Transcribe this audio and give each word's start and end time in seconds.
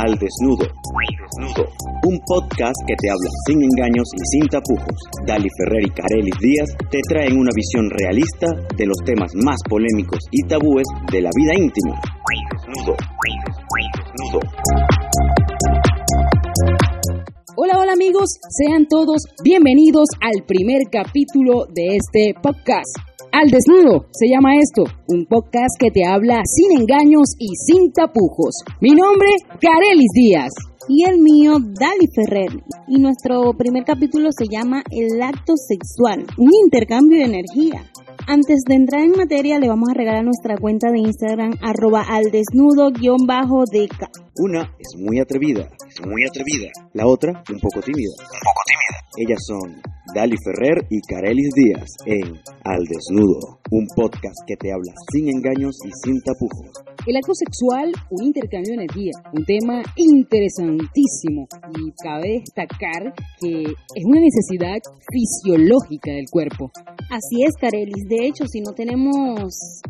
Al 0.00 0.16
Desnudo. 0.16 0.64
Un 2.08 2.18
podcast 2.24 2.76
que 2.86 2.94
te 2.96 3.10
habla 3.10 3.30
sin 3.44 3.60
engaños 3.60 4.08
y 4.16 4.24
sin 4.32 4.48
tapujos. 4.48 4.96
Dali 5.26 5.46
Ferrer 5.58 5.84
y 5.84 5.90
Carelis 5.90 6.38
Díaz 6.40 6.70
te 6.90 7.00
traen 7.06 7.36
una 7.36 7.50
visión 7.54 7.84
realista 7.90 8.46
de 8.78 8.86
los 8.86 8.96
temas 9.04 9.30
más 9.44 9.58
polémicos 9.68 10.20
y 10.30 10.48
tabúes 10.48 10.86
de 11.12 11.20
la 11.20 11.28
vida 11.36 11.52
íntima. 11.52 12.00
Hola, 17.56 17.78
hola 17.78 17.92
amigos, 17.92 18.40
sean 18.48 18.86
todos 18.88 19.20
bienvenidos 19.44 20.08
al 20.22 20.46
primer 20.46 20.88
capítulo 20.90 21.66
de 21.74 21.96
este 21.96 22.32
podcast. 22.40 23.09
Al 23.32 23.48
desnudo 23.48 24.06
se 24.10 24.26
llama 24.26 24.56
esto, 24.56 24.82
un 25.06 25.24
podcast 25.24 25.78
que 25.78 25.90
te 25.92 26.04
habla 26.04 26.42
sin 26.44 26.80
engaños 26.80 27.36
y 27.38 27.54
sin 27.54 27.92
tapujos. 27.92 28.56
Mi 28.80 28.90
nombre, 28.90 29.28
Carelis 29.60 30.10
Díaz. 30.14 30.69
Y 30.88 31.04
el 31.04 31.18
mío, 31.18 31.52
Dali 31.60 32.08
Ferrer. 32.14 32.62
Y 32.88 32.98
nuestro 33.00 33.52
primer 33.56 33.84
capítulo 33.84 34.30
se 34.36 34.46
llama 34.50 34.82
El 34.90 35.20
acto 35.22 35.54
sexual, 35.56 36.26
un 36.38 36.50
intercambio 36.64 37.18
de 37.18 37.24
energía. 37.24 37.90
Antes 38.26 38.62
de 38.68 38.74
entrar 38.74 39.02
en 39.02 39.12
materia, 39.12 39.58
le 39.58 39.68
vamos 39.68 39.88
a 39.90 39.94
regalar 39.94 40.24
nuestra 40.24 40.56
cuenta 40.56 40.90
de 40.90 41.00
Instagram, 41.00 41.52
arroba 41.62 42.02
al 42.08 42.30
desnudo-dk. 42.30 44.08
Una 44.36 44.74
es 44.78 44.94
muy 44.98 45.18
atrevida, 45.20 45.68
es 45.88 46.06
muy 46.06 46.24
atrevida. 46.24 46.70
La 46.94 47.06
otra, 47.06 47.42
un 47.50 47.60
poco 47.60 47.80
tímida, 47.80 48.10
un 48.18 48.40
poco 48.46 48.62
tímida. 48.66 48.90
Ellas 49.18 49.40
son 49.46 49.82
Dali 50.14 50.36
Ferrer 50.44 50.86
y 50.90 51.00
Carelis 51.00 51.50
Díaz 51.54 51.90
en 52.06 52.36
Al 52.64 52.84
Desnudo, 52.84 53.60
un 53.70 53.86
podcast 53.94 54.38
que 54.46 54.56
te 54.56 54.72
habla 54.72 54.92
sin 55.12 55.28
engaños 55.28 55.76
y 55.84 55.90
sin 56.04 56.20
tapujos. 56.22 56.89
El 57.06 57.16
acto 57.16 57.32
sexual, 57.34 57.92
un 58.10 58.24
intercambio 58.24 58.72
de 58.72 58.82
energía, 58.84 59.12
un 59.32 59.44
tema 59.44 59.82
interesantísimo 59.96 61.48
y 61.78 61.92
cabe 62.02 62.40
destacar 62.40 63.14
que 63.40 63.62
es 63.62 64.04
una 64.04 64.20
necesidad 64.20 64.78
fisiológica 65.10 66.12
del 66.12 66.26
cuerpo. 66.30 66.70
Así 67.10 67.42
es, 67.42 67.56
Carelis. 67.60 68.06
De 68.08 68.26
hecho, 68.26 68.46
si 68.46 68.60
no 68.60 68.72
tenemos 68.72 69.80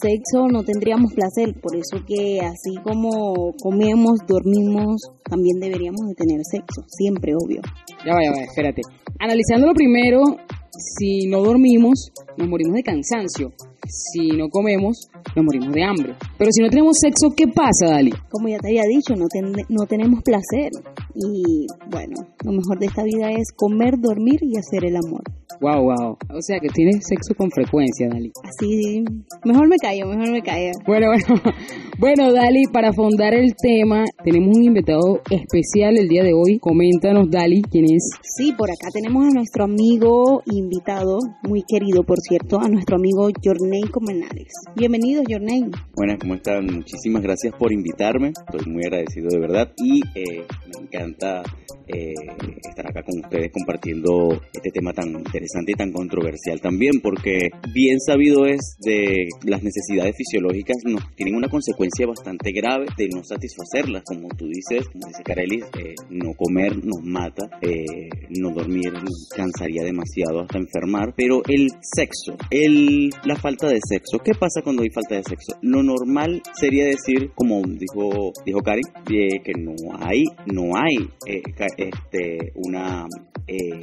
sexo 0.00 0.46
no 0.46 0.62
tendríamos 0.62 1.12
placer, 1.14 1.54
por 1.60 1.74
eso 1.74 2.04
que 2.06 2.40
así 2.40 2.76
como 2.84 3.52
comemos, 3.60 4.20
dormimos, 4.26 5.10
también 5.28 5.58
deberíamos 5.58 6.06
de 6.06 6.14
tener 6.14 6.40
sexo, 6.44 6.84
siempre 6.86 7.34
obvio. 7.34 7.60
Ya 8.06 8.14
va, 8.14 8.22
ya 8.22 8.30
va, 8.30 8.44
espérate. 8.44 8.82
Analizándolo 9.18 9.74
primero, 9.74 10.22
si 10.70 11.26
no 11.26 11.42
dormimos, 11.42 12.12
nos 12.36 12.48
morimos 12.48 12.74
de 12.74 12.82
cansancio. 12.82 13.52
Si 13.90 14.28
no 14.36 14.48
comemos, 14.48 15.08
nos 15.34 15.44
morimos 15.44 15.72
de 15.72 15.82
hambre. 15.84 16.14
Pero 16.38 16.50
si 16.52 16.62
no 16.62 16.68
tenemos 16.70 16.96
sexo, 17.00 17.34
¿qué 17.36 17.46
pasa, 17.48 17.90
Dali? 17.94 18.12
Como 18.30 18.48
ya 18.48 18.58
te 18.58 18.68
había 18.68 18.84
dicho, 18.84 19.14
no, 19.16 19.26
ten- 19.28 19.52
no 19.68 19.86
tenemos 19.86 20.22
placer. 20.22 20.70
Y 21.14 21.66
bueno, 21.90 22.14
lo 22.44 22.52
mejor 22.52 22.78
de 22.78 22.86
esta 22.86 23.02
vida 23.02 23.30
es 23.30 23.52
comer, 23.56 23.94
dormir 23.98 24.38
y 24.42 24.56
hacer 24.58 24.84
el 24.84 24.96
amor. 24.96 25.22
Wow, 25.60 25.82
wow. 25.82 26.16
O 26.34 26.40
sea 26.40 26.58
que 26.60 26.68
tienes 26.68 27.04
sexo 27.06 27.34
con 27.36 27.50
frecuencia, 27.50 28.08
Dali. 28.08 28.30
Así, 28.44 29.04
mejor 29.44 29.68
me 29.68 29.76
callo, 29.76 30.06
mejor 30.06 30.30
me 30.30 30.40
callo. 30.42 30.70
Bueno, 30.86 31.08
bueno, 31.08 31.42
bueno, 31.98 32.32
Dali, 32.32 32.64
para 32.72 32.92
fondar 32.92 33.34
el 33.34 33.54
tema, 33.60 34.04
tenemos 34.24 34.56
un 34.56 34.62
invitado 34.64 35.20
especial 35.30 35.98
el 35.98 36.08
día 36.08 36.22
de 36.22 36.32
hoy. 36.32 36.58
Coméntanos, 36.60 37.28
Dali, 37.30 37.60
quién 37.62 37.84
es. 37.86 38.08
Sí, 38.22 38.52
por 38.52 38.70
acá 38.70 38.88
tenemos 38.92 39.26
a 39.26 39.30
nuestro 39.30 39.64
amigo 39.64 40.42
invitado, 40.46 41.18
muy 41.42 41.62
querido 41.68 42.04
por 42.04 42.18
cierto, 42.20 42.58
a 42.60 42.68
nuestro 42.68 42.96
amigo 42.96 43.28
Jorney 43.80 43.90
Comenares. 43.90 44.52
Bienvenido, 44.76 45.22
Jorney. 45.26 45.70
Buenas, 45.94 46.18
¿cómo 46.18 46.34
están? 46.34 46.66
Muchísimas 46.66 47.22
gracias 47.22 47.54
por 47.54 47.72
invitarme. 47.72 48.28
Estoy 48.28 48.70
muy 48.70 48.84
agradecido 48.84 49.28
de 49.30 49.38
verdad 49.38 49.72
y 49.76 50.02
eh, 50.14 50.44
me 50.66 50.84
encanta 50.84 51.42
eh, 51.92 52.14
estar 52.68 52.86
acá 52.86 53.02
con 53.02 53.20
ustedes 53.20 53.50
compartiendo 53.52 54.40
este 54.52 54.70
tema 54.70 54.92
tan 54.92 55.08
interesante 55.10 55.72
y 55.72 55.74
tan 55.74 55.92
controversial 55.92 56.60
también, 56.60 57.00
porque 57.02 57.50
bien 57.74 58.00
sabido 58.00 58.46
es 58.46 58.76
de 58.80 59.28
las 59.44 59.62
necesidades 59.62 60.16
fisiológicas 60.16 60.76
nos 60.84 61.14
tienen 61.14 61.36
una 61.36 61.48
consecuencia 61.48 62.06
bastante 62.06 62.52
grave 62.52 62.86
de 62.96 63.08
no 63.08 63.22
satisfacerlas, 63.22 64.02
como 64.04 64.28
tú 64.28 64.46
dices, 64.46 64.88
como 64.88 65.08
dice 65.08 65.22
Carelis, 65.22 65.64
eh, 65.78 65.94
no 66.10 66.32
comer 66.34 66.76
nos 66.76 67.02
mata, 67.02 67.48
eh, 67.62 68.08
no 68.30 68.50
dormir 68.52 68.92
nos 68.92 69.28
cansaría 69.34 69.84
demasiado 69.84 70.40
hasta 70.40 70.58
enfermar, 70.58 71.14
pero 71.16 71.42
el 71.48 71.68
sexo, 71.80 72.36
el, 72.50 73.10
la 73.24 73.36
falta 73.36 73.68
de 73.68 73.80
sexo, 73.86 74.18
¿qué 74.24 74.32
pasa 74.32 74.62
cuando 74.62 74.82
hay 74.82 74.90
falta 74.90 75.16
de 75.16 75.24
sexo? 75.24 75.56
Lo 75.62 75.82
normal 75.82 76.42
sería 76.54 76.84
decir, 76.84 77.30
como 77.34 77.62
dijo, 77.62 78.32
dijo 78.44 78.60
Cari, 78.60 78.82
eh, 79.10 79.40
que 79.42 79.52
no 79.58 79.74
hay, 79.98 80.24
no 80.46 80.76
hay 80.76 80.96
eh, 81.26 81.42
este, 81.80 82.52
una, 82.54 83.06
eh, 83.46 83.80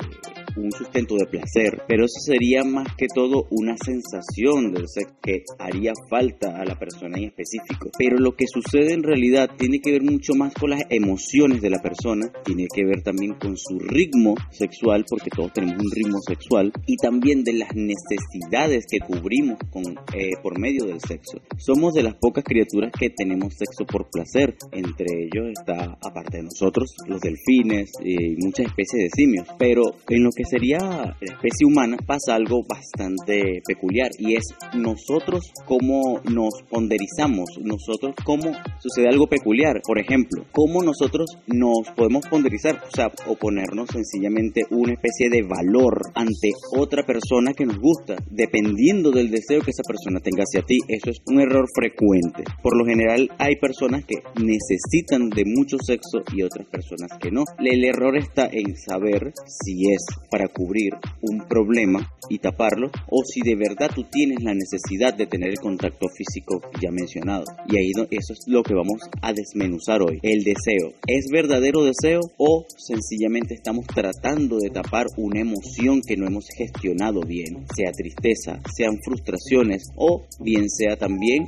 un 0.57 0.71
sustento 0.71 1.15
de 1.15 1.25
placer, 1.25 1.83
pero 1.87 2.05
eso 2.05 2.19
sería 2.25 2.63
más 2.63 2.87
que 2.95 3.07
todo 3.13 3.47
una 3.51 3.75
sensación 3.77 4.71
del 4.73 4.87
sexo 4.87 5.15
que 5.21 5.43
haría 5.59 5.93
falta 6.09 6.57
a 6.57 6.65
la 6.65 6.77
persona 6.77 7.17
en 7.17 7.25
específico. 7.25 7.89
Pero 7.97 8.17
lo 8.17 8.35
que 8.35 8.45
sucede 8.47 8.93
en 8.93 9.03
realidad 9.03 9.49
tiene 9.57 9.79
que 9.79 9.91
ver 9.91 10.03
mucho 10.03 10.33
más 10.35 10.53
con 10.53 10.71
las 10.71 10.83
emociones 10.89 11.61
de 11.61 11.69
la 11.69 11.81
persona, 11.81 12.31
tiene 12.43 12.67
que 12.73 12.85
ver 12.85 13.01
también 13.01 13.35
con 13.35 13.55
su 13.57 13.79
ritmo 13.79 14.35
sexual, 14.51 15.05
porque 15.09 15.29
todos 15.29 15.53
tenemos 15.53 15.77
un 15.83 15.91
ritmo 15.91 16.19
sexual, 16.27 16.71
y 16.85 16.97
también 16.97 17.43
de 17.43 17.53
las 17.53 17.75
necesidades 17.75 18.85
que 18.89 18.99
cubrimos 18.99 19.57
con, 19.69 19.83
eh, 20.13 20.31
por 20.41 20.59
medio 20.59 20.85
del 20.85 20.99
sexo. 20.99 21.39
Somos 21.57 21.93
de 21.93 22.03
las 22.03 22.15
pocas 22.15 22.43
criaturas 22.43 22.91
que 22.97 23.09
tenemos 23.09 23.53
sexo 23.53 23.85
por 23.85 24.09
placer, 24.09 24.55
entre 24.71 25.05
ellos 25.23 25.51
está, 25.57 25.97
aparte 26.01 26.37
de 26.37 26.43
nosotros, 26.43 26.95
los 27.07 27.21
delfines 27.21 27.91
y 28.03 28.35
muchas 28.37 28.67
especies 28.67 29.03
de 29.03 29.09
simios, 29.15 29.47
pero 29.57 29.83
en 30.09 30.23
lo 30.23 30.29
que 30.31 30.43
sería 30.49 30.77
la 30.79 31.15
especie 31.19 31.65
humana 31.65 31.97
pasa 32.05 32.35
algo 32.35 32.61
bastante 32.67 33.61
peculiar 33.65 34.09
y 34.17 34.35
es 34.35 34.45
nosotros 34.73 35.51
cómo 35.65 36.21
nos 36.31 36.49
ponderizamos, 36.69 37.45
nosotros 37.61 38.15
cómo 38.23 38.51
sucede 38.79 39.07
algo 39.09 39.27
peculiar, 39.27 39.81
por 39.85 39.99
ejemplo, 39.99 40.45
cómo 40.51 40.81
nosotros 40.83 41.37
nos 41.47 41.89
podemos 41.95 42.25
ponderizar, 42.29 42.81
o 42.87 42.95
sea, 42.95 43.11
o 43.27 43.35
ponernos 43.35 43.89
sencillamente 43.89 44.63
una 44.71 44.93
especie 44.93 45.29
de 45.29 45.43
valor 45.43 45.99
ante 46.15 46.51
otra 46.77 47.03
persona 47.05 47.53
que 47.53 47.65
nos 47.65 47.77
gusta, 47.79 48.15
dependiendo 48.29 49.11
del 49.11 49.29
deseo 49.29 49.61
que 49.61 49.71
esa 49.71 49.83
persona 49.83 50.19
tenga 50.19 50.43
hacia 50.43 50.61
ti, 50.61 50.77
eso 50.87 51.09
es 51.09 51.17
un 51.27 51.41
error 51.41 51.65
frecuente. 51.73 52.43
Por 52.61 52.77
lo 52.77 52.85
general 52.85 53.29
hay 53.37 53.55
personas 53.55 54.05
que 54.05 54.15
necesitan 54.41 55.29
de 55.29 55.43
mucho 55.45 55.77
sexo 55.79 56.23
y 56.33 56.43
otras 56.43 56.67
personas 56.67 57.11
que 57.19 57.31
no. 57.31 57.43
El 57.59 57.83
error 57.83 58.17
está 58.17 58.49
en 58.51 58.75
saber 58.75 59.33
si 59.45 59.91
es 59.91 60.05
para 60.29 60.47
cubrir 60.47 60.93
un 61.21 61.47
problema 61.47 62.11
y 62.29 62.39
taparlo 62.39 62.91
o 63.09 63.23
si 63.23 63.41
de 63.41 63.55
verdad 63.55 63.89
tú 63.93 64.03
tienes 64.03 64.43
la 64.43 64.53
necesidad 64.53 65.13
de 65.15 65.27
tener 65.27 65.49
el 65.49 65.59
contacto 65.59 66.07
físico 66.09 66.61
ya 66.81 66.91
mencionado. 66.91 67.45
Y 67.69 67.77
ahí 67.77 67.91
eso 68.11 68.33
es 68.33 68.39
lo 68.47 68.63
que 68.63 68.73
vamos 68.73 69.01
a 69.21 69.33
desmenuzar 69.33 70.01
hoy. 70.01 70.19
El 70.21 70.43
deseo. 70.43 70.93
¿Es 71.07 71.27
verdadero 71.31 71.83
deseo 71.83 72.21
o 72.37 72.65
sencillamente 72.77 73.53
estamos 73.53 73.85
tratando 73.87 74.57
de 74.57 74.69
tapar 74.69 75.07
una 75.17 75.41
emoción 75.41 76.01
que 76.05 76.17
no 76.17 76.27
hemos 76.27 76.45
gestionado 76.55 77.21
bien? 77.21 77.65
Sea 77.75 77.91
tristeza, 77.91 78.59
sean 78.75 78.97
frustraciones 79.03 79.83
o 79.95 80.25
bien 80.39 80.69
sea 80.69 80.95
también 80.97 81.47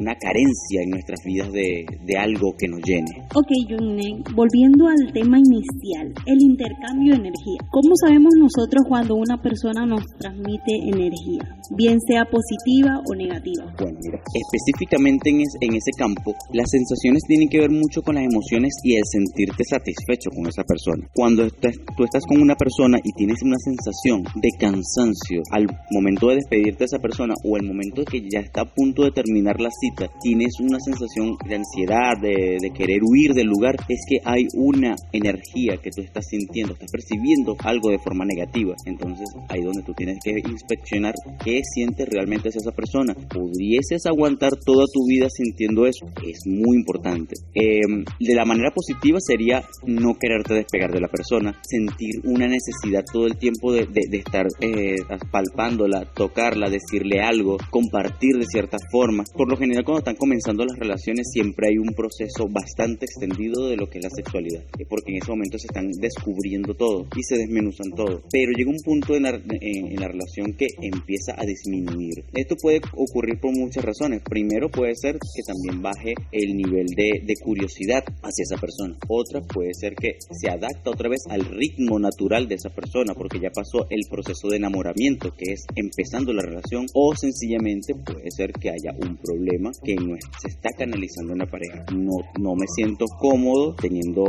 una 0.00 0.14
carencia 0.16 0.82
en 0.82 0.90
nuestras 0.90 1.20
vidas 1.24 1.52
de, 1.52 1.86
algo 2.16 2.54
que 2.58 2.66
nos 2.66 2.80
llene. 2.82 3.28
Ok, 3.34 3.50
Jorney, 3.68 4.22
volviendo 4.34 4.88
al 4.88 5.12
tema 5.12 5.38
inicial, 5.38 6.14
el 6.24 6.40
intercambio 6.40 7.12
de 7.12 7.18
energía. 7.18 7.60
¿Cómo 7.70 7.94
sabemos 7.94 8.15
nosotros 8.38 8.84
cuando 8.88 9.14
una 9.16 9.40
persona 9.40 9.84
nos 9.86 10.04
transmite 10.18 10.72
energía, 10.82 11.42
bien 11.76 11.98
sea 12.00 12.24
positiva 12.24 13.00
o 13.08 13.14
negativa? 13.14 13.64
Bueno, 13.78 13.98
mira, 14.02 14.20
específicamente 14.34 15.30
en, 15.30 15.40
es- 15.40 15.56
en 15.60 15.74
ese 15.74 15.90
campo, 15.98 16.34
las 16.52 16.70
sensaciones 16.70 17.22
tienen 17.26 17.48
que 17.48 17.60
ver 17.60 17.70
mucho 17.70 18.02
con 18.02 18.14
las 18.14 18.24
emociones 18.24 18.72
y 18.82 18.96
el 18.96 19.02
sentirte 19.04 19.64
satisfecho 19.64 20.30
con 20.30 20.46
esa 20.46 20.62
persona. 20.64 21.06
Cuando 21.14 21.44
estás- 21.44 21.76
tú 21.96 22.04
estás 22.04 22.24
con 22.26 22.40
una 22.40 22.54
persona 22.54 22.98
y 23.02 23.12
tienes 23.12 23.42
una 23.42 23.56
sensación 23.58 24.22
de 24.40 24.48
cansancio 24.58 25.42
al 25.52 25.66
momento 25.90 26.28
de 26.28 26.36
despedirte 26.36 26.78
de 26.80 26.84
esa 26.86 26.98
persona 26.98 27.34
o 27.44 27.56
el 27.56 27.66
momento 27.66 28.00
de 28.02 28.06
que 28.06 28.20
ya 28.30 28.40
está 28.40 28.62
a 28.62 28.74
punto 28.74 29.04
de 29.04 29.10
terminar 29.10 29.60
la 29.60 29.70
cita, 29.70 30.10
tienes 30.22 30.58
una 30.60 30.78
sensación 30.80 31.36
de 31.48 31.56
ansiedad, 31.56 32.16
de, 32.20 32.56
de 32.60 32.70
querer 32.70 33.00
huir 33.02 33.34
del 33.34 33.46
lugar, 33.46 33.76
es 33.88 34.00
que 34.08 34.18
hay 34.24 34.46
una 34.54 34.94
energía 35.12 35.76
que 35.82 35.90
tú 35.90 36.02
estás 36.02 36.26
sintiendo, 36.28 36.74
estás 36.74 36.90
percibiendo 36.90 37.56
algo 37.64 37.90
de 37.90 37.98
forma 38.06 38.24
negativa. 38.24 38.74
Entonces 38.86 39.28
ahí 39.48 39.62
donde 39.62 39.82
tú 39.82 39.92
tienes 39.94 40.18
que 40.22 40.30
inspeccionar 40.30 41.14
qué 41.42 41.60
siente 41.74 42.04
realmente 42.06 42.48
esa 42.48 42.70
persona. 42.70 43.14
¿Pudieses 43.14 44.06
aguantar 44.06 44.52
toda 44.64 44.84
tu 44.92 45.06
vida 45.08 45.28
sintiendo 45.28 45.86
eso? 45.86 46.06
Es 46.24 46.40
muy 46.46 46.76
importante. 46.76 47.34
Em, 47.54 48.04
de 48.20 48.34
la 48.34 48.44
manera 48.44 48.70
positiva 48.70 49.18
sería 49.20 49.64
no 49.86 50.14
quererte 50.14 50.54
despegar 50.54 50.92
de 50.92 51.00
la 51.00 51.08
persona, 51.08 51.58
sentir 51.62 52.20
una 52.24 52.46
necesidad 52.46 53.04
todo 53.12 53.26
el 53.26 53.36
tiempo 53.38 53.72
de, 53.72 53.86
de, 53.86 54.18
estar 54.18 54.46
eh, 54.60 54.96
palpándola, 55.30 56.04
tocarla, 56.14 56.70
decirle 56.70 57.20
algo, 57.20 57.56
compartir 57.70 58.36
de 58.36 58.46
cierta 58.46 58.78
forma. 58.90 59.24
Por 59.36 59.50
lo 59.50 59.56
general 59.56 59.84
cuando 59.84 59.98
están 59.98 60.16
comenzando 60.16 60.64
las 60.64 60.78
relaciones 60.78 61.26
siempre 61.32 61.68
hay 61.68 61.78
un 61.78 61.94
proceso 61.94 62.48
bastante 62.48 63.06
extendido 63.06 63.68
de 63.68 63.76
lo 63.76 63.88
que 63.88 63.98
es 63.98 64.04
la 64.04 64.10
sexualidad, 64.10 64.64
porque 64.88 65.12
en 65.12 65.22
ese 65.22 65.30
momento 65.30 65.58
se 65.58 65.66
están 65.66 65.90
descubriendo 66.00 66.74
todo 66.74 67.06
y 67.16 67.22
se 67.22 67.36
desmenuzan 67.36 67.90
todo. 67.96 68.22
Pero 68.30 68.52
llega 68.52 68.70
un 68.70 68.82
punto 68.84 69.16
en 69.16 69.22
la, 69.24 69.30
en 69.30 69.96
la 69.96 70.08
relación 70.08 70.52
que 70.52 70.66
empieza 70.80 71.34
a 71.36 71.44
disminuir. 71.44 72.24
Esto 72.34 72.56
puede 72.60 72.80
ocurrir 72.92 73.40
por 73.40 73.56
muchas 73.56 73.84
razones. 73.84 74.22
Primero 74.22 74.70
puede 74.70 74.94
ser 74.94 75.14
que 75.14 75.42
también 75.46 75.82
baje 75.82 76.14
el 76.32 76.56
nivel 76.56 76.86
de, 76.86 77.22
de 77.24 77.34
curiosidad 77.42 78.04
hacia 78.22 78.42
esa 78.42 78.56
persona. 78.56 78.96
Otra 79.08 79.40
puede 79.40 79.72
ser 79.74 79.94
que 79.94 80.18
se 80.30 80.48
adapta 80.48 80.90
otra 80.90 81.08
vez 81.08 81.22
al 81.28 81.44
ritmo 81.44 81.98
natural 81.98 82.48
de 82.48 82.56
esa 82.56 82.70
persona 82.70 83.14
porque 83.14 83.40
ya 83.40 83.50
pasó 83.50 83.86
el 83.90 84.02
proceso 84.10 84.48
de 84.48 84.56
enamoramiento 84.56 85.30
que 85.36 85.52
es 85.52 85.64
empezando 85.74 86.32
la 86.32 86.42
relación 86.42 86.86
o 86.94 87.14
sencillamente 87.14 87.94
puede 87.94 88.30
ser 88.30 88.52
que 88.52 88.70
haya 88.70 88.92
un 89.00 89.16
problema 89.16 89.70
que 89.82 89.94
no 89.96 90.16
se 90.40 90.48
está 90.48 90.70
canalizando 90.76 91.32
en 91.32 91.38
la 91.38 91.46
pareja. 91.46 91.84
No, 91.94 92.16
no 92.40 92.54
me 92.54 92.66
siento 92.74 93.06
cómodo 93.18 93.74
teniendo 93.74 94.24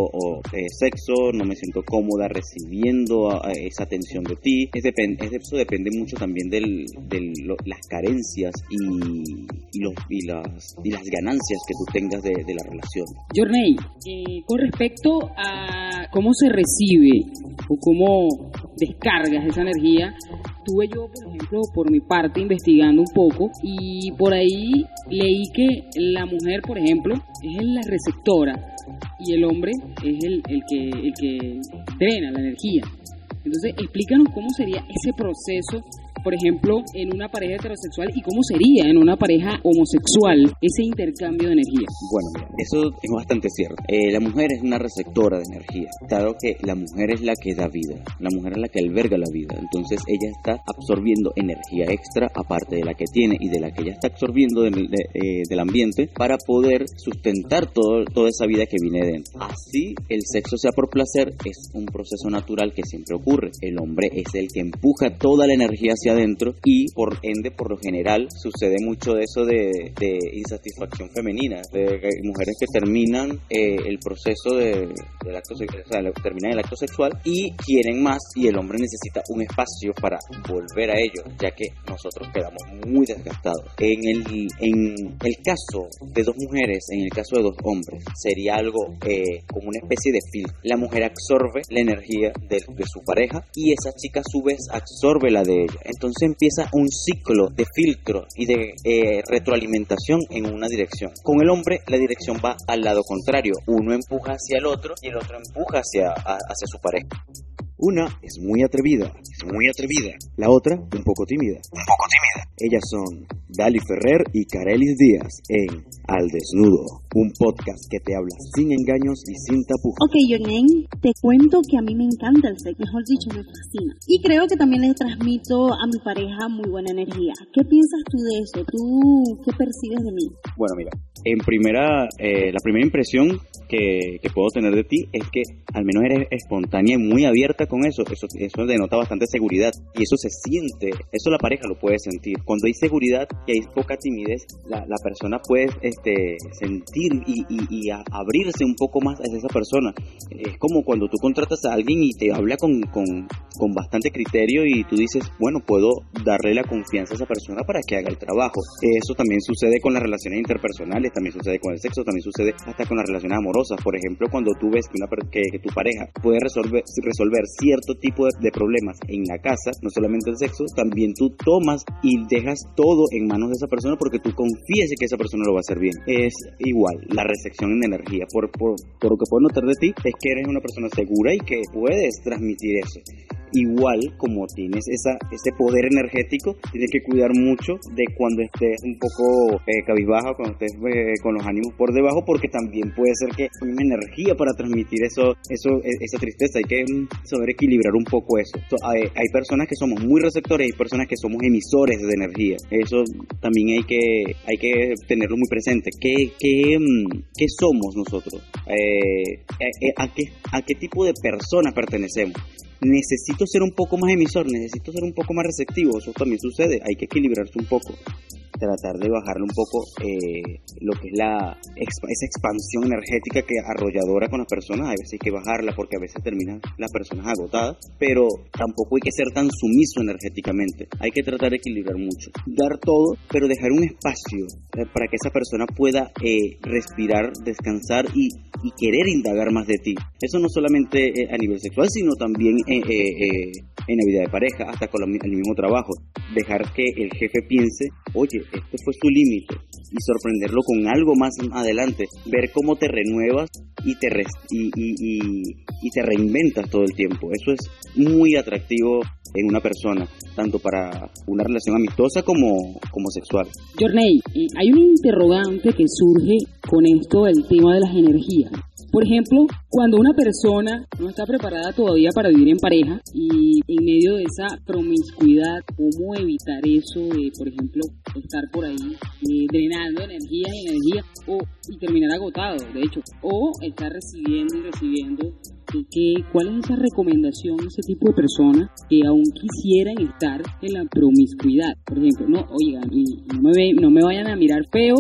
eh, 0.53 0.65
sexo, 0.69 1.31
no 1.33 1.45
me 1.45 1.55
siento 1.55 1.83
cómoda 1.83 2.27
recibiendo 2.27 3.29
esa 3.65 3.83
atención 3.83 4.23
de 4.23 4.35
ti. 4.35 4.69
Es 4.73 4.85
eso 4.85 5.57
depende 5.57 5.89
mucho 5.97 6.15
también 6.17 6.49
de 6.49 6.61
las 7.65 7.79
carencias 7.89 8.53
y, 8.69 9.79
los, 9.79 9.93
y, 10.09 10.25
las, 10.25 10.75
y 10.83 10.91
las 10.91 11.03
ganancias 11.03 11.59
que 11.67 11.73
tú 11.73 11.91
tengas 11.91 12.21
de, 12.21 12.31
la 12.31 12.63
relación. 12.63 13.05
Journey, 13.35 13.75
eh, 14.05 14.41
con 14.45 14.59
respecto 14.59 15.19
a 15.35 16.07
cómo 16.11 16.33
se 16.33 16.49
recibe 16.49 17.25
o 17.69 17.77
cómo 17.79 18.51
descargas 18.77 19.45
esa 19.45 19.61
energía, 19.61 20.13
tuve 20.65 20.87
yo, 20.87 21.07
por 21.07 21.27
ejemplo, 21.27 21.61
por 21.73 21.91
mi 21.91 21.99
parte, 22.01 22.41
investigando 22.41 23.01
un 23.01 23.13
poco 23.13 23.51
y 23.63 24.11
por 24.17 24.33
ahí 24.33 24.85
leí 25.09 25.43
que 25.53 25.87
la 25.95 26.25
mujer, 26.25 26.61
por 26.65 26.77
ejemplo, 26.77 27.15
es 27.43 27.65
la 27.65 27.81
receptora 27.81 28.75
y 29.19 29.33
el 29.33 29.43
hombre 29.43 29.71
es 30.03 30.23
el, 30.23 30.43
que, 30.69 30.89
el 30.89 31.13
que 31.19 31.59
drena 31.97 32.31
la 32.31 32.39
energía. 32.39 32.81
Entonces, 33.47 33.75
explícanos 33.77 34.27
cómo 34.33 34.49
sería 34.49 34.83
ese 34.89 35.13
proceso 35.13 35.81
por 36.27 36.35
ejemplo, 36.35 36.83
en 36.93 37.15
una 37.15 37.29
pareja 37.29 37.55
heterosexual 37.55 38.09
y 38.13 38.21
cómo 38.21 38.43
sería 38.43 38.83
en 38.91 38.97
una 38.97 39.15
pareja 39.15 39.61
homosexual 39.63 40.51
ese 40.59 40.83
intercambio 40.83 41.47
de 41.47 41.53
energía? 41.53 41.87
Bueno, 42.11 42.27
mira, 42.35 42.49
eso 42.57 42.91
es 43.01 43.09
bastante 43.15 43.47
cierto. 43.49 43.81
Eh, 43.87 44.11
la 44.11 44.19
mujer 44.19 44.51
es 44.51 44.61
una 44.61 44.77
receptora 44.77 45.37
de 45.37 45.45
energía. 45.47 45.87
Claro 46.09 46.35
que 46.37 46.57
la 46.67 46.75
mujer 46.75 47.11
es 47.11 47.21
la 47.21 47.31
que 47.33 47.55
da 47.55 47.69
vida, 47.69 48.03
la 48.19 48.29
mujer 48.29 48.51
es 48.55 48.57
la 48.57 48.67
que 48.67 48.79
alberga 48.81 49.17
la 49.17 49.31
vida. 49.31 49.55
Entonces 49.57 50.01
ella 50.05 50.29
está 50.37 50.61
absorbiendo 50.67 51.31
energía 51.37 51.85
extra 51.87 52.27
aparte 52.35 52.75
de 52.75 52.83
la 52.83 52.93
que 52.93 53.05
tiene 53.05 53.37
y 53.39 53.47
de 53.47 53.61
la 53.61 53.71
que 53.71 53.83
ella 53.83 53.93
está 53.93 54.07
absorbiendo 54.07 54.67
eh, 54.67 54.73
del 55.47 55.59
ambiente 55.61 56.09
para 56.13 56.37
poder 56.45 56.87
sustentar 56.97 57.71
todo, 57.71 58.03
toda 58.03 58.27
esa 58.27 58.45
vida 58.47 58.65
que 58.65 58.75
viene 58.81 58.99
dentro. 58.99 59.39
Así 59.39 59.95
el 60.09 60.23
sexo 60.25 60.57
sea 60.57 60.71
por 60.75 60.89
placer 60.89 61.35
es 61.45 61.71
un 61.73 61.85
proceso 61.85 62.29
natural 62.29 62.73
que 62.73 62.83
siempre 62.83 63.15
ocurre. 63.15 63.51
El 63.61 63.79
hombre 63.79 64.09
es 64.11 64.35
el 64.35 64.49
que 64.53 64.59
empuja 64.59 65.17
toda 65.17 65.47
la 65.47 65.53
energía 65.53 65.93
hacia 65.93 66.16
adentro 66.17 66.55
y 66.63 66.91
por 66.93 67.17
ende, 67.21 67.51
por 67.51 67.69
lo 67.69 67.77
general, 67.77 68.27
sucede 68.31 68.77
mucho 68.81 69.13
de 69.13 69.23
eso 69.23 69.45
de, 69.45 69.93
insatisfacción 70.33 71.09
femenina, 71.13 71.61
de 71.71 72.09
mujeres 72.23 72.55
que 72.59 72.67
terminan 72.71 73.39
eh, 73.49 73.77
el 73.85 73.99
proceso 73.99 74.55
de, 74.55 74.93
del 75.23 75.35
acto 75.35 75.55
sexual, 75.55 75.83
o 75.85 75.91
sea, 75.91 76.23
terminan 76.23 76.53
el 76.53 76.59
acto 76.59 76.75
sexual 76.75 77.11
y 77.23 77.51
quieren 77.51 78.01
más 78.01 78.19
y 78.35 78.47
el 78.47 78.57
hombre 78.57 78.77
necesita 78.79 79.21
un 79.29 79.41
espacio 79.41 79.93
para 79.93 80.17
volver 80.47 80.91
a 80.91 80.99
ello, 80.99 81.23
ya 81.39 81.51
que 81.51 81.65
nosotros 81.87 82.29
quedamos 82.33 82.61
muy 82.87 83.05
desgastados. 83.05 83.63
En 83.79 83.99
el, 84.05 84.47
en 84.59 85.17
el 85.23 85.35
caso 85.43 85.87
de 86.01 86.23
dos 86.23 86.35
mujeres, 86.37 86.85
en 86.91 87.01
el 87.01 87.09
caso 87.09 87.37
de 87.37 87.43
dos 87.43 87.55
hombres, 87.63 88.03
sería 88.15 88.55
algo 88.55 88.95
eh, 89.05 89.41
como 89.47 89.69
una 89.69 89.79
especie 89.81 90.11
de 90.11 90.19
filtro. 90.31 90.55
La 90.63 90.77
mujer 90.77 91.03
absorbe 91.03 91.61
la 91.69 91.81
energía 91.81 92.31
de, 92.49 92.57
de 92.57 92.85
su 92.85 93.01
pareja 93.05 93.45
y 93.55 93.71
esa 93.71 93.93
chica 93.95 94.21
a 94.21 94.29
su 94.29 94.41
vez 94.41 94.59
absorbe 94.71 95.31
la 95.31 95.43
de 95.43 95.63
ella 95.63 95.79
entonces 95.97 96.29
empieza 96.29 96.69
un 96.73 96.87
ciclo 96.89 97.49
de 97.49 97.65
filtro 97.73 98.27
y 98.35 98.45
de 98.45 98.75
eh, 98.83 99.23
retroalimentación 99.27 100.19
en 100.29 100.45
una 100.45 100.67
dirección. 100.67 101.11
Con 101.23 101.41
el 101.41 101.49
hombre 101.49 101.81
la 101.87 101.97
dirección 101.97 102.37
va 102.37 102.55
al 102.67 102.81
lado 102.81 103.01
contrario, 103.03 103.53
uno 103.65 103.93
empuja 103.93 104.33
hacia 104.33 104.59
el 104.59 104.67
otro 104.67 104.93
y 105.01 105.07
el 105.07 105.17
otro 105.17 105.37
empuja 105.37 105.79
hacia, 105.79 106.11
hacia 106.11 106.67
su 106.67 106.77
pareja. 106.79 107.25
Una 107.79 108.05
es 108.21 108.39
muy 108.41 108.63
atrevida, 108.63 109.05
es 109.21 109.45
muy 109.45 109.67
atrevida. 109.67 110.17
La 110.37 110.49
otra, 110.49 110.75
un 110.75 111.03
poco 111.03 111.25
tímida, 111.25 111.57
un 111.71 111.83
poco 111.85 112.05
tímida. 112.09 112.49
Ellas 112.57 112.83
son 112.89 113.27
Dali 113.49 113.79
Ferrer 113.79 114.23
y 114.33 114.45
Carelis 114.45 114.97
Díaz 114.97 115.41
en 115.49 115.85
Al 116.07 116.27
Desnudo, 116.27 117.03
un 117.17 117.31
podcast 117.33 117.81
que 117.89 117.99
te 117.99 118.13
habla 118.15 118.37
sin 118.53 118.71
engaños 118.71 119.25
y 119.25 119.33
sin 119.33 119.65
tapujos. 119.65 119.97
Ok, 120.05 120.13
Yonen, 120.29 120.85
te 121.01 121.09
cuento 121.19 121.61
que 121.67 121.77
a 121.77 121.81
mí 121.81 121.95
me 121.95 122.05
encanta 122.05 122.49
el 122.49 122.59
sexo, 122.59 122.77
mejor 122.77 123.01
dicho, 123.09 123.33
me 123.33 123.41
fascina. 123.41 123.97
Y 124.05 124.21
creo 124.21 124.45
que 124.45 124.55
también 124.55 124.83
le 124.83 124.93
transmito 124.93 125.73
a 125.73 125.87
mi 125.87 125.97
pareja 126.05 126.47
muy 126.47 126.69
buena 126.69 126.91
energía. 126.91 127.33
¿Qué 127.51 127.65
piensas 127.65 128.01
tú 128.05 128.17
de 128.21 128.37
eso? 128.37 128.63
¿Tú 128.69 129.41
qué 129.43 129.51
percibes 129.57 130.05
de 130.05 130.11
mí? 130.13 130.29
Bueno, 130.55 130.75
mira, 130.77 130.91
en 131.25 131.39
primera, 131.39 132.07
eh, 132.19 132.51
la 132.53 132.59
primera 132.61 132.85
impresión 132.85 133.41
que, 133.67 134.19
puedo 134.33 134.49
tener 134.49 134.75
de 134.75 134.83
ti 134.83 135.09
es 135.11 135.23
que 135.31 135.41
al 135.73 135.83
menos 135.83 136.03
eres 136.03 136.27
espontánea 136.29 136.95
y 136.95 136.99
muy 136.99 137.25
abierta 137.25 137.65
con 137.65 137.85
eso. 137.85 138.03
Eso, 138.11 138.27
eso 138.37 138.65
denota 138.67 138.97
bastante 138.97 139.25
seguridad 139.25 139.71
y 139.95 140.03
eso 140.03 140.15
se 140.17 140.29
siente, 140.29 140.91
eso 141.11 141.31
la 141.31 141.39
pareja 141.39 141.67
lo 141.67 141.79
puede 141.79 141.97
sentir. 141.97 142.37
Cuando 142.45 142.67
hay 142.67 142.73
seguridad 142.73 143.27
y 143.47 143.53
hay 143.53 143.61
poca 143.73 143.97
timidez, 143.97 144.45
la, 144.67 144.85
la 144.85 144.97
persona 145.01 145.39
puede 145.39 145.69
este, 145.81 146.37
sentir 146.51 147.06
y, 147.25 147.45
y, 147.49 147.89
abrirse 147.89 148.65
un 148.65 148.75
poco 148.75 148.99
más 149.01 149.19
hacia 149.19 149.37
esa 149.37 149.47
persona. 149.47 149.93
Es 150.29 150.57
como 150.57 150.83
cuando 150.83 151.07
tú 151.07 151.17
contratas 151.21 151.63
a 151.65 151.73
alguien 151.73 152.03
y 152.03 152.11
te 152.11 152.33
habla 152.33 152.57
con, 152.57 152.81
con, 152.81 153.27
con 153.57 153.73
bastante 153.73 154.11
criterio 154.11 154.65
y 154.65 154.83
tú 154.83 154.95
dices, 154.95 155.23
bueno, 155.39 155.59
puedo 155.65 155.89
darle 156.23 156.53
la 156.53 156.63
confianza 156.63 157.13
a 157.13 157.15
esa 157.15 157.25
persona 157.25 157.63
para 157.63 157.81
que 157.85 157.97
haga 157.97 158.09
el 158.09 158.17
trabajo. 158.17 158.61
Eso 158.81 159.13
también 159.15 159.41
sucede 159.41 159.79
con 159.81 159.93
las 159.93 160.03
relaciones 160.03 160.39
interpersonales, 160.39 161.11
también 161.13 161.33
sucede 161.33 161.59
con 161.59 161.73
el 161.73 161.79
sexo, 161.79 162.03
también 162.03 162.23
sucede 162.23 162.53
hasta 162.65 162.85
con 162.85 162.97
las 162.97 163.07
relaciones 163.07 163.37
amorosas. 163.37 163.81
Por 163.83 163.95
ejemplo, 163.95 164.27
cuando 164.29 164.51
tú 164.59 164.69
ves 164.69 164.87
que, 164.87 164.97
una, 164.97 165.07
que, 165.31 165.59
tu 165.59 165.73
pareja 165.73 166.07
puede 166.21 166.39
resolver, 166.39 166.83
resolver 167.03 167.43
cierto 167.59 167.95
tipo 167.99 168.25
de, 168.25 168.51
problemas 168.51 168.97
en 169.07 169.23
la 169.27 169.37
casa, 169.39 169.71
no 169.81 169.89
solamente 169.89 170.31
el 170.31 170.37
sexo, 170.37 170.63
también 170.75 171.13
tú 171.13 171.29
tomas 171.43 171.83
y 172.01 172.15
dejas 172.29 172.59
todo 172.75 173.05
en 173.11 173.27
manos 173.27 173.49
de 173.49 173.55
esa 173.55 173.67
persona 173.67 173.95
porque 173.97 174.19
tú 174.19 174.31
confías 174.33 174.89
que 174.97 175.05
esa 175.05 175.17
persona 175.17 175.43
lo 175.45 175.53
va 175.53 175.59
a 175.59 175.65
hacer 175.65 175.79
bien. 175.79 175.93
Es 176.07 176.33
igual, 176.59 176.86
la 177.09 177.23
recepción 177.23 177.71
en 177.71 177.85
energía. 177.85 178.25
Por, 178.31 178.51
por, 178.51 178.75
por 178.99 179.11
lo 179.11 179.17
que 179.17 179.25
puedo 179.29 179.41
notar 179.41 179.63
de 179.63 179.73
ti, 179.79 179.93
es 180.03 180.13
que 180.19 180.31
eres 180.31 180.47
una 180.47 180.59
persona 180.59 180.89
segura 180.89 181.33
y 181.33 181.39
que 181.39 181.61
puedes 181.73 182.21
transmitir 182.23 182.77
eso 182.83 183.01
igual 183.59 183.99
como 184.17 184.45
tienes 184.47 184.85
ese 184.87 185.51
poder 185.57 185.85
energético, 185.91 186.55
tienes 186.71 186.91
que 186.91 187.01
cuidar 187.01 187.31
mucho 187.33 187.73
de 187.95 188.05
cuando 188.15 188.41
estés 188.41 188.81
un 188.83 188.97
poco 188.97 189.61
eh, 189.65 189.83
cabizbajo, 189.85 190.35
cuando 190.35 190.53
estés 190.53 190.73
eh, 190.73 191.13
con 191.21 191.35
los 191.35 191.45
ánimos 191.45 191.73
por 191.77 191.93
debajo, 191.93 192.23
porque 192.25 192.47
también 192.47 192.93
puede 192.95 193.13
ser 193.15 193.29
que 193.35 193.47
una 193.61 193.81
energía 193.81 194.35
para 194.35 194.53
transmitir 194.53 195.03
eso, 195.03 195.33
eso, 195.49 195.69
e, 195.83 195.91
esa 196.01 196.17
tristeza. 196.17 196.59
Hay 196.59 196.63
que 196.63 196.83
mm, 196.83 197.07
saber 197.23 197.51
equilibrar 197.51 197.93
un 197.95 198.03
poco 198.03 198.37
eso. 198.37 198.57
hay, 198.83 199.03
hay, 199.15 199.27
personas 199.31 199.67
que 199.67 199.75
somos 199.75 200.03
muy 200.03 200.21
receptores 200.21 200.67
y 200.67 200.71
hay 200.71 200.77
personas 200.77 201.07
que 201.07 201.17
somos 201.17 201.41
emisores 201.43 201.99
de 202.01 202.13
energía. 202.13 202.57
Eso 202.71 203.03
también 203.41 203.79
hay 203.79 203.83
que, 203.83 204.35
hay 204.45 204.57
que 204.57 204.93
tenerlo 205.07 205.37
muy 205.37 205.47
presente. 205.49 205.89
¿Qué, 205.99 206.31
qué, 206.39 206.77
mm, 206.79 207.23
qué 207.35 207.45
somos 207.47 207.95
nosotros? 207.95 208.41
Eh, 208.67 209.43
eh, 209.59 209.93
a, 209.95 210.13
qué, 210.13 210.23
¿A 210.51 210.61
qué 210.61 210.75
tipo 210.75 211.05
de 211.05 211.13
personas 211.21 211.73
pertenecemos? 211.73 212.35
Necesito 212.81 213.45
ser 213.45 213.61
un 213.61 213.71
poco 213.71 213.97
más 213.97 214.11
emisor, 214.11 214.45
necesito 214.51 214.91
ser 214.91 215.03
un 215.03 215.13
poco 215.13 215.33
más 215.33 215.45
receptivo, 215.45 215.97
eso 215.97 216.11
también 216.13 216.39
sucede, 216.39 216.81
hay 216.87 216.95
que 216.95 217.05
equilibrarse 217.05 217.57
un 217.59 217.65
poco 217.65 217.93
tratar 218.57 218.97
de 218.99 219.09
bajarle 219.09 219.43
un 219.43 219.55
poco 219.55 219.85
eh, 220.03 220.61
lo 220.81 220.93
que 220.99 221.09
es 221.09 221.17
la 221.17 221.57
esa 221.75 222.25
expansión 222.25 222.85
energética 222.85 223.41
que 223.41 223.55
arrolladora 223.63 224.29
con 224.29 224.39
las 224.39 224.47
personas. 224.47 224.89
Hay 224.89 224.97
veces 224.99 225.13
hay 225.13 225.19
que 225.19 225.31
bajarla 225.31 225.73
porque 225.75 225.97
a 225.97 225.99
veces 226.01 226.21
terminan 226.23 226.61
las 226.77 226.91
personas 226.91 227.27
agotadas, 227.27 227.77
pero 227.99 228.27
tampoco 228.51 228.95
hay 228.97 229.01
que 229.01 229.11
ser 229.11 229.27
tan 229.33 229.49
sumiso 229.51 230.01
energéticamente. 230.01 230.87
Hay 230.99 231.11
que 231.11 231.23
tratar 231.23 231.51
de 231.51 231.57
equilibrar 231.57 231.97
mucho. 231.97 232.31
Dar 232.45 232.77
todo, 232.79 233.15
pero 233.31 233.47
dejar 233.47 233.71
un 233.71 233.83
espacio 233.83 234.45
eh, 234.77 234.85
para 234.93 235.07
que 235.07 235.17
esa 235.21 235.31
persona 235.31 235.65
pueda 235.65 236.11
eh, 236.23 236.57
respirar, 236.61 237.31
descansar 237.43 238.05
y, 238.13 238.29
y 238.63 238.71
querer 238.77 239.07
indagar 239.07 239.51
más 239.51 239.67
de 239.67 239.77
ti. 239.77 239.95
Eso 240.19 240.39
no 240.39 240.49
solamente 240.49 241.07
eh, 241.07 241.27
a 241.31 241.37
nivel 241.37 241.59
sexual, 241.59 241.87
sino 241.89 242.13
también 242.15 242.57
eh, 242.67 242.81
en 243.87 243.97
la 243.97 244.05
vida 244.05 244.21
de 244.21 244.29
pareja, 244.29 244.69
hasta 244.69 244.87
con 244.87 245.03
el 245.03 245.09
mismo 245.09 245.53
trabajo. 245.55 245.93
Dejar 246.35 246.73
que 246.73 246.83
el 246.97 247.11
jefe 247.11 247.41
piense, 247.47 247.87
oye, 248.13 248.41
este 248.53 248.77
fue 248.83 248.93
su 248.93 249.09
límite, 249.09 249.55
y 249.91 249.97
sorprenderlo 249.99 250.61
con 250.63 250.87
algo 250.87 251.15
más 251.15 251.35
adelante. 251.51 252.05
Ver 252.25 252.51
cómo 252.53 252.75
te 252.75 252.87
renuevas 252.87 253.49
y 253.85 253.95
te, 253.95 254.07
y, 254.51 255.41
y 255.81 255.89
te 255.91 256.01
reinventas 256.01 256.69
todo 256.69 256.83
el 256.83 256.93
tiempo. 256.93 257.29
Eso 257.31 257.51
es 257.51 257.59
muy 257.95 258.35
atractivo 258.35 259.01
en 259.33 259.47
una 259.47 259.59
persona, 259.59 260.07
tanto 260.35 260.59
para 260.59 261.09
una 261.27 261.43
relación 261.43 261.75
amistosa 261.75 262.21
como, 262.23 262.79
como 262.91 263.09
sexual. 263.09 263.47
Jorney, 263.79 264.19
eh, 264.35 264.47
hay 264.57 264.71
un 264.71 264.79
interrogante 264.79 265.69
que 265.73 265.85
surge 265.87 266.37
con 266.67 266.85
esto 266.85 267.23
del 267.23 267.45
tema 267.47 267.75
de 267.75 267.81
las 267.81 267.95
energías. 267.95 268.51
Por 268.97 269.05
ejemplo, 269.05 269.45
cuando 269.69 269.97
una 269.97 270.11
persona 270.13 270.87
no 270.99 271.07
está 271.07 271.23
preparada 271.27 271.71
todavía 271.71 272.09
para 272.15 272.29
vivir 272.29 272.49
en 272.49 272.57
pareja 272.57 272.99
y 273.13 273.61
en 273.67 273.85
medio 273.85 274.15
de 274.15 274.23
esa 274.23 274.57
promiscuidad, 274.65 275.59
¿cómo 275.75 276.15
evitar 276.15 276.65
eso 276.65 277.01
de, 277.01 277.31
por 277.37 277.47
ejemplo, 277.47 277.83
estar 278.15 278.49
por 278.51 278.65
ahí 278.65 278.97
eh, 279.21 279.45
drenando 279.51 280.01
energía 280.01 280.47
y 280.51 280.67
energía 280.67 281.03
o, 281.27 281.37
y 281.69 281.77
terminar 281.77 282.15
agotado, 282.15 282.57
de 282.73 282.81
hecho, 282.81 283.01
o 283.21 283.51
estar 283.61 283.91
recibiendo 283.91 284.57
y 284.57 284.61
recibiendo 284.63 285.31
que, 285.91 286.23
¿Cuál 286.31 286.47
es 286.47 286.65
esa 286.65 286.75
recomendación 286.77 287.57
ese 287.67 287.81
tipo 287.85 288.07
de 288.07 288.15
personas 288.15 288.69
que 288.89 289.05
aún 289.05 289.23
quisieran 289.33 289.95
estar 289.99 290.41
en 290.61 290.73
la 290.73 290.85
promiscuidad? 290.85 291.75
Por 291.85 291.97
ejemplo, 291.99 292.25
no, 292.29 292.47
oigan, 292.49 292.89
no 293.41 293.51
me, 293.51 293.73
no 293.73 293.91
me 293.91 294.01
vayan 294.01 294.27
a 294.27 294.35
mirar 294.35 294.65
feo 294.71 294.95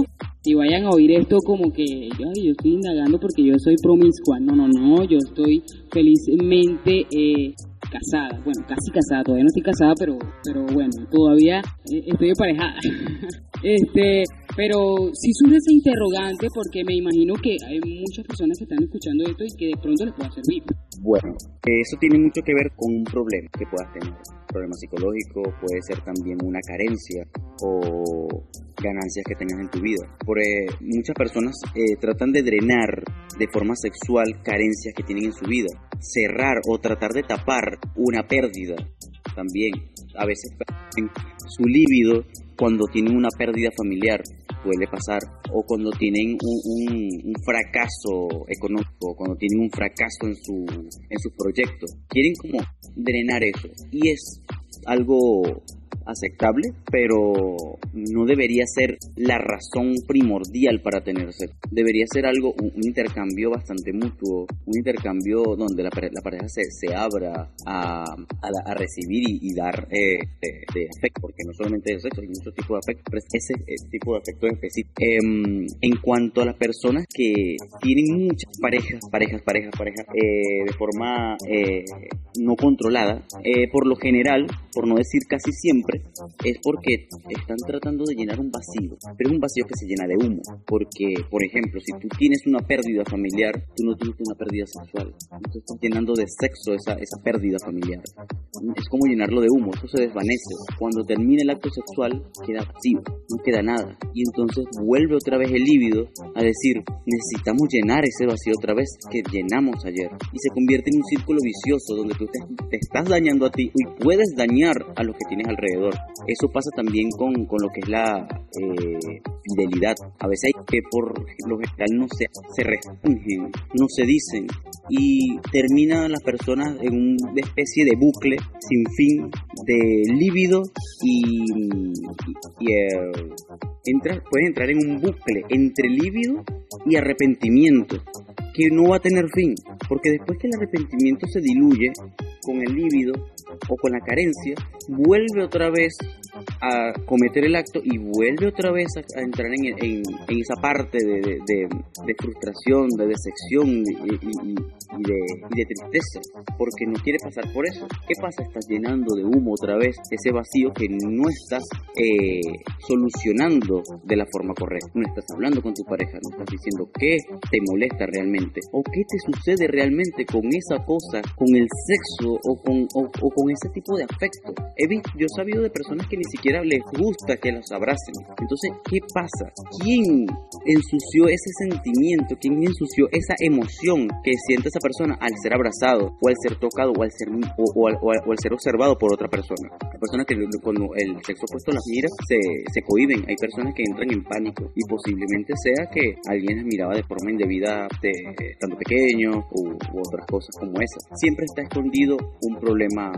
y 0.47 0.53
vayan 0.53 0.85
a 0.85 0.91
oír 0.91 1.11
esto 1.11 1.37
como 1.45 1.73
que 1.73 1.83
yo 2.17 2.51
estoy 2.51 2.71
indagando 2.71 3.19
porque 3.19 3.43
yo 3.43 3.53
soy 3.57 3.75
promiscua. 3.83 4.39
No, 4.39 4.55
no, 4.55 4.67
no, 4.67 5.03
yo 5.03 5.17
estoy 5.17 5.61
felizmente 5.91 7.05
eh, 7.11 7.53
casada. 7.91 8.39
Bueno, 8.45 8.63
casi 8.65 8.89
casada, 8.91 9.23
todavía 9.23 9.43
no 9.43 9.49
estoy 9.49 9.63
casada, 9.63 9.93
pero, 9.99 10.17
pero 10.45 10.65
bueno, 10.73 10.91
todavía 11.11 11.59
eh, 11.91 12.01
estoy 12.07 12.29
emparejada. 12.29 12.75
este, 13.63 14.23
pero 14.57 15.13
sí 15.13 15.29
surge 15.37 15.57
ese 15.57 15.71
interrogante 15.71 16.47
porque 16.49 16.81
me 16.83 16.97
imagino 16.97 17.35
que 17.37 17.55
hay 17.61 17.77
muchas 17.77 18.25
personas 18.25 18.57
que 18.57 18.65
están 18.65 18.81
escuchando 18.81 19.29
esto 19.29 19.45
y 19.45 19.53
que 19.53 19.65
de 19.67 19.77
pronto 19.77 20.03
les 20.03 20.15
pueda 20.15 20.31
servir. 20.33 20.63
Bueno, 20.99 21.37
eso 21.61 21.95
tiene 22.01 22.17
mucho 22.17 22.41
que 22.41 22.57
ver 22.57 22.73
con 22.75 22.89
un 22.89 23.03
problema 23.03 23.47
que 23.53 23.69
puedas 23.69 23.93
tener. 23.93 24.17
Problema 24.49 24.73
psicológico, 24.73 25.43
puede 25.61 25.79
ser 25.85 26.01
también 26.01 26.41
una 26.41 26.59
carencia 26.65 27.21
o 27.61 28.49
ganancias 28.81 29.25
que 29.29 29.35
tengas 29.35 29.61
en 29.61 29.69
tu 29.69 29.79
vida. 29.79 30.09
Porque 30.25 30.65
muchas 30.81 31.13
personas 31.13 31.53
eh, 31.75 31.93
tratan 32.01 32.31
de 32.31 32.41
drenar 32.41 33.05
de 33.37 33.47
forma 33.53 33.75
sexual 33.75 34.41
carencias 34.41 34.95
que 34.97 35.03
tienen 35.03 35.25
en 35.25 35.33
su 35.33 35.45
vida. 35.45 35.69
Cerrar 36.01 36.57
o 36.67 36.79
tratar 36.79 37.11
de 37.11 37.21
tapar 37.21 37.77
una 37.95 38.25
pérdida 38.25 38.75
también. 39.35 39.73
A 40.17 40.25
veces 40.25 40.49
su 41.45 41.63
líbido 41.63 42.25
cuando 42.57 42.85
tienen 42.91 43.15
una 43.15 43.29
pérdida 43.37 43.69
familiar, 43.77 44.21
puede 44.63 44.87
pasar, 44.87 45.19
o 45.51 45.63
cuando 45.63 45.91
tienen 45.91 46.37
un, 46.41 47.33
fracaso 47.43 48.45
económico, 48.47 49.15
cuando 49.15 49.35
tienen 49.37 49.61
un 49.61 49.69
fracaso 49.69 50.25
en 50.25 50.35
su, 50.35 50.65
en 51.09 51.19
su 51.19 51.29
proyecto. 51.37 51.85
Quieren 52.09 52.33
como 52.35 52.59
drenar 52.95 53.43
eso. 53.43 53.69
Y 53.91 54.09
es 54.09 54.41
algo 54.85 55.63
aceptable, 56.07 56.73
pero 56.89 57.77
no 57.93 58.25
debería 58.25 58.63
ser 58.65 58.97
la 59.15 59.37
razón 59.37 59.93
primordial 60.07 60.81
para 60.81 61.03
tener 61.03 61.33
sexo. 61.33 61.55
Debería 61.71 62.05
ser 62.11 62.25
algo, 62.25 62.53
un, 62.53 62.71
intercambio 62.87 63.51
bastante 63.51 63.91
mutuo, 63.91 64.47
un 64.65 64.77
intercambio 64.77 65.55
donde 65.57 65.83
la, 65.83 65.89
la 65.89 66.21
pareja 66.21 66.47
se, 66.47 66.63
se 66.71 66.95
abra 66.95 67.49
a, 67.65 68.03
a, 68.03 68.73
recibir 68.73 69.23
y, 69.27 69.53
dar 69.53 69.87
eh, 69.91 70.19
de, 70.41 70.87
afecto, 70.97 71.21
porque 71.21 71.43
no 71.45 71.53
solamente 71.53 71.93
es 71.93 72.01
sexo, 72.01 72.21
hay 72.21 72.27
muchos 72.27 72.53
tipos 72.53 72.79
de 72.79 72.91
afecto, 72.91 73.11
pero 73.11 73.21
ese, 73.33 73.53
tipo 73.89 74.13
de 74.13 74.19
afecto 74.19 74.47
específico. 74.47 74.93
Em, 74.99 75.65
en 75.81 75.97
cuanto 76.01 76.41
a 76.41 76.45
las 76.45 76.55
personas 76.55 77.05
que 77.13 77.57
tienen 77.81 78.27
muchas 78.27 78.57
parejas, 78.61 78.99
parejas, 79.11 79.41
parejas, 79.41 79.71
parejas, 79.77 80.05
eh, 80.13 80.65
de 80.65 80.73
forma 80.73 81.35
eh, 81.47 81.83
no 82.39 82.55
controlada, 82.55 83.21
por 83.71 83.87
lo 83.87 83.95
general, 83.95 84.47
por 84.73 84.87
no 84.87 84.95
decir 84.95 85.23
casi 85.27 85.51
siempre, 85.51 85.96
es 86.43 86.57
porque 86.63 87.07
están 87.29 87.57
tratando 87.65 88.03
de 88.05 88.15
llenar 88.15 88.39
un 88.39 88.51
vacío, 88.51 88.97
pero 89.17 89.29
es 89.29 89.35
un 89.35 89.39
vacío 89.39 89.65
que 89.65 89.75
se 89.75 89.85
llena 89.85 90.07
de 90.07 90.15
humo, 90.15 90.41
porque, 90.65 91.13
por 91.29 91.43
ejemplo, 91.43 91.79
si 91.79 91.91
tú 91.99 92.07
tienes 92.17 92.41
una 92.45 92.59
pérdida 92.59 93.03
familiar, 93.05 93.53
tú 93.75 93.83
no 93.85 93.95
tienes 93.95 94.17
una 94.19 94.35
pérdida 94.35 94.65
sexual, 94.65 95.13
tú 95.51 95.59
estás 95.59 95.77
llenando 95.81 96.13
de 96.13 96.25
sexo 96.27 96.73
esa, 96.73 96.93
esa 96.93 97.21
pérdida 97.23 97.57
familiar. 97.63 98.01
Es 98.75 98.85
como 98.89 99.05
llenarlo 99.05 99.41
de 99.41 99.47
humo, 99.49 99.71
eso 99.73 99.87
se 99.87 100.01
desvanece. 100.01 100.53
Cuando 100.79 101.03
termina 101.03 101.43
el 101.43 101.49
acto 101.49 101.69
sexual, 101.69 102.23
queda 102.45 102.61
vacío, 102.65 103.01
no 103.29 103.43
queda 103.43 103.61
nada. 103.61 103.97
Y 104.13 104.23
entonces 104.25 104.65
vuelve 104.81 105.15
otra 105.15 105.37
vez 105.37 105.51
el 105.51 105.63
líbido 105.63 106.07
a 106.35 106.41
decir, 106.41 106.83
necesitamos 107.05 107.67
llenar 107.71 108.03
ese 108.05 108.25
vacío 108.25 108.53
otra 108.57 108.73
vez 108.73 108.89
que 109.11 109.21
llenamos 109.31 109.83
ayer. 109.85 110.09
Y 110.33 110.39
se 110.39 110.49
convierte 110.53 110.89
en 110.91 110.97
un 110.97 111.05
círculo 111.05 111.39
vicioso 111.41 111.95
donde 111.95 112.15
tú 112.15 112.25
te, 112.25 112.39
te 112.69 112.77
estás 112.77 113.07
dañando 113.07 113.45
a 113.45 113.51
ti 113.51 113.71
y 113.73 114.03
puedes 114.03 114.33
dañar 114.35 114.75
a 114.95 115.03
los 115.03 115.15
que 115.15 115.25
tienes 115.27 115.47
alrededor 115.47 115.86
eso 116.27 116.49
pasa 116.51 116.69
también 116.75 117.09
con, 117.11 117.45
con 117.45 117.59
lo 117.61 117.69
que 117.69 117.81
es 117.81 117.89
la 117.89 118.27
eh, 118.59 119.21
fidelidad. 119.43 119.95
A 120.19 120.27
veces 120.27 120.51
hay 120.53 120.63
que 120.65 120.79
por 120.89 121.13
lo 121.47 121.57
general 121.57 121.89
no 121.93 122.07
se, 122.09 122.25
se 122.55 122.63
restringen, 122.63 123.51
no 123.73 123.85
se 123.87 124.05
dicen. 124.05 124.47
Y 124.89 125.37
terminan 125.51 126.11
las 126.11 126.23
personas 126.23 126.77
en 126.81 126.93
una 126.93 127.41
especie 127.41 127.85
de 127.85 127.95
bucle 127.95 128.37
sin 128.59 128.85
fin 128.95 129.29
de 129.65 130.13
líbido 130.13 130.63
y, 131.03 131.43
y, 132.59 132.71
eh, 132.71 133.11
puedes 134.29 134.47
entrar 134.47 134.69
en 134.69 134.77
un 134.77 135.01
bucle 135.01 135.43
entre 135.49 135.89
líbido 135.89 136.43
y 136.85 136.95
arrepentimiento 136.95 137.97
que 138.53 138.69
no 138.71 138.89
va 138.89 138.97
a 138.97 138.99
tener 138.99 139.25
fin, 139.29 139.53
porque 139.87 140.11
después 140.11 140.39
que 140.39 140.47
el 140.47 140.55
arrepentimiento 140.55 141.27
se 141.27 141.39
diluye 141.41 141.91
con 142.41 142.57
el 142.57 142.73
líbido, 142.73 143.13
o 143.69 143.75
con 143.75 143.91
la 143.91 143.99
carencia, 143.99 144.55
vuelve 144.87 145.43
otra 145.43 145.69
vez 145.69 145.97
a 146.61 146.93
cometer 147.05 147.45
el 147.45 147.55
acto 147.55 147.79
y 147.83 147.97
vuelve 147.97 148.47
otra 148.47 148.71
vez 148.71 148.87
a, 148.97 149.21
entrar 149.21 149.47
en, 149.53 149.65
en, 149.65 150.03
esa 150.29 150.55
parte 150.61 150.97
de, 151.03 151.39
de, 151.45 152.15
frustración, 152.17 152.89
de 152.89 153.07
decepción 153.07 153.83
y, 153.85 154.55
de, 155.03 155.65
tristeza, 155.65 156.19
porque 156.57 156.85
no 156.85 156.93
quiere 157.03 157.19
pasar 157.21 157.51
por 157.53 157.65
eso. 157.67 157.87
¿Qué 158.07 158.15
pasa? 158.21 158.43
Estás 158.43 158.65
llenando 158.67 159.15
de 159.15 159.23
humo 159.23 159.53
otra 159.53 159.77
vez 159.77 159.95
ese 160.11 160.31
vacío 160.31 160.73
que 160.73 160.87
no 160.89 161.29
estás 161.29 161.63
eh, 161.95 162.41
solucionando 162.87 163.83
de 164.03 164.15
la 164.15 164.25
forma 164.31 164.53
correcta. 164.53 164.91
No 164.93 165.07
estás 165.07 165.25
hablando 165.33 165.61
con 165.61 165.73
tu 165.73 165.83
pareja, 165.83 166.19
no 166.21 166.29
estás 166.31 166.47
diciendo 166.51 166.89
qué 166.97 167.17
te 167.51 167.57
molesta 167.69 168.05
realmente 168.05 168.61
o 168.71 168.81
qué 168.83 169.01
te 169.07 169.17
sucede 169.25 169.67
realmente 169.67 170.25
con 170.25 170.45
esa 170.47 170.83
cosa, 170.83 171.21
con 171.35 171.55
el 171.55 171.67
sexo 171.85 172.39
o 172.43 172.55
con, 172.61 172.87
o 172.93 173.29
con 173.29 173.51
ese 173.51 173.69
tipo 173.73 173.97
de 173.97 174.03
afecto. 174.03 174.53
He 174.75 174.87
visto, 174.87 175.09
yo 175.17 175.25
he 175.25 175.35
sabido 175.35 175.61
de 175.63 175.69
personas 175.69 176.07
que 176.07 176.17
ni 176.17 176.23
siquiera 176.31 176.63
les 176.63 176.81
gusta 176.97 177.37
que 177.37 177.51
los 177.51 177.71
abracen. 177.71 178.13
Entonces, 178.39 178.71
¿qué 178.89 178.99
pasa? 179.13 179.51
¿Quién 179.81 180.25
ensució 180.65 181.27
ese 181.27 181.51
sentimiento? 181.65 182.35
¿Quién 182.39 182.61
ensució 182.61 183.07
esa 183.11 183.35
emoción 183.39 184.07
que 184.23 184.31
siente 184.47 184.69
esa 184.69 184.79
persona 184.79 184.86
al 185.19 185.33
ser 185.41 185.53
abrazado 185.53 186.17
o 186.21 186.27
al 186.27 186.35
ser 186.41 186.57
tocado 186.59 186.91
o 186.91 187.03
al 187.03 187.11
ser, 187.11 187.27
o, 187.57 187.87
al, 187.87 188.39
ser 188.39 188.53
observado 188.53 188.97
por 188.97 189.13
otra 189.13 189.27
persona? 189.27 189.69
Personas 189.99 190.25
que 190.25 190.35
cuando 190.61 190.93
el 190.95 191.17
sexo 191.23 191.45
opuesto 191.49 191.71
las 191.71 191.83
mira 191.89 192.09
se, 192.27 192.39
se 192.71 192.81
cohiben. 192.81 193.25
Hay 193.27 193.35
personas 193.35 193.73
que 193.73 193.83
entran 193.83 194.11
en 194.11 194.23
pánico 194.23 194.71
y 194.75 194.81
posiblemente 194.87 195.53
sea 195.57 195.89
que 195.91 196.15
alguien 196.29 196.57
las 196.57 196.65
miraba 196.65 196.93
de 196.95 197.03
forma 197.03 197.31
indebida 197.31 197.87
de, 198.01 198.11
estando 198.51 198.77
pequeño 198.77 199.45
u, 199.51 199.69
u 199.71 199.99
otras 199.99 200.25
cosas 200.27 200.55
como 200.59 200.73
esas. 200.79 201.03
Siempre 201.15 201.45
está 201.45 201.63
escondido 201.63 202.17
un 202.41 202.59
problema 202.59 203.11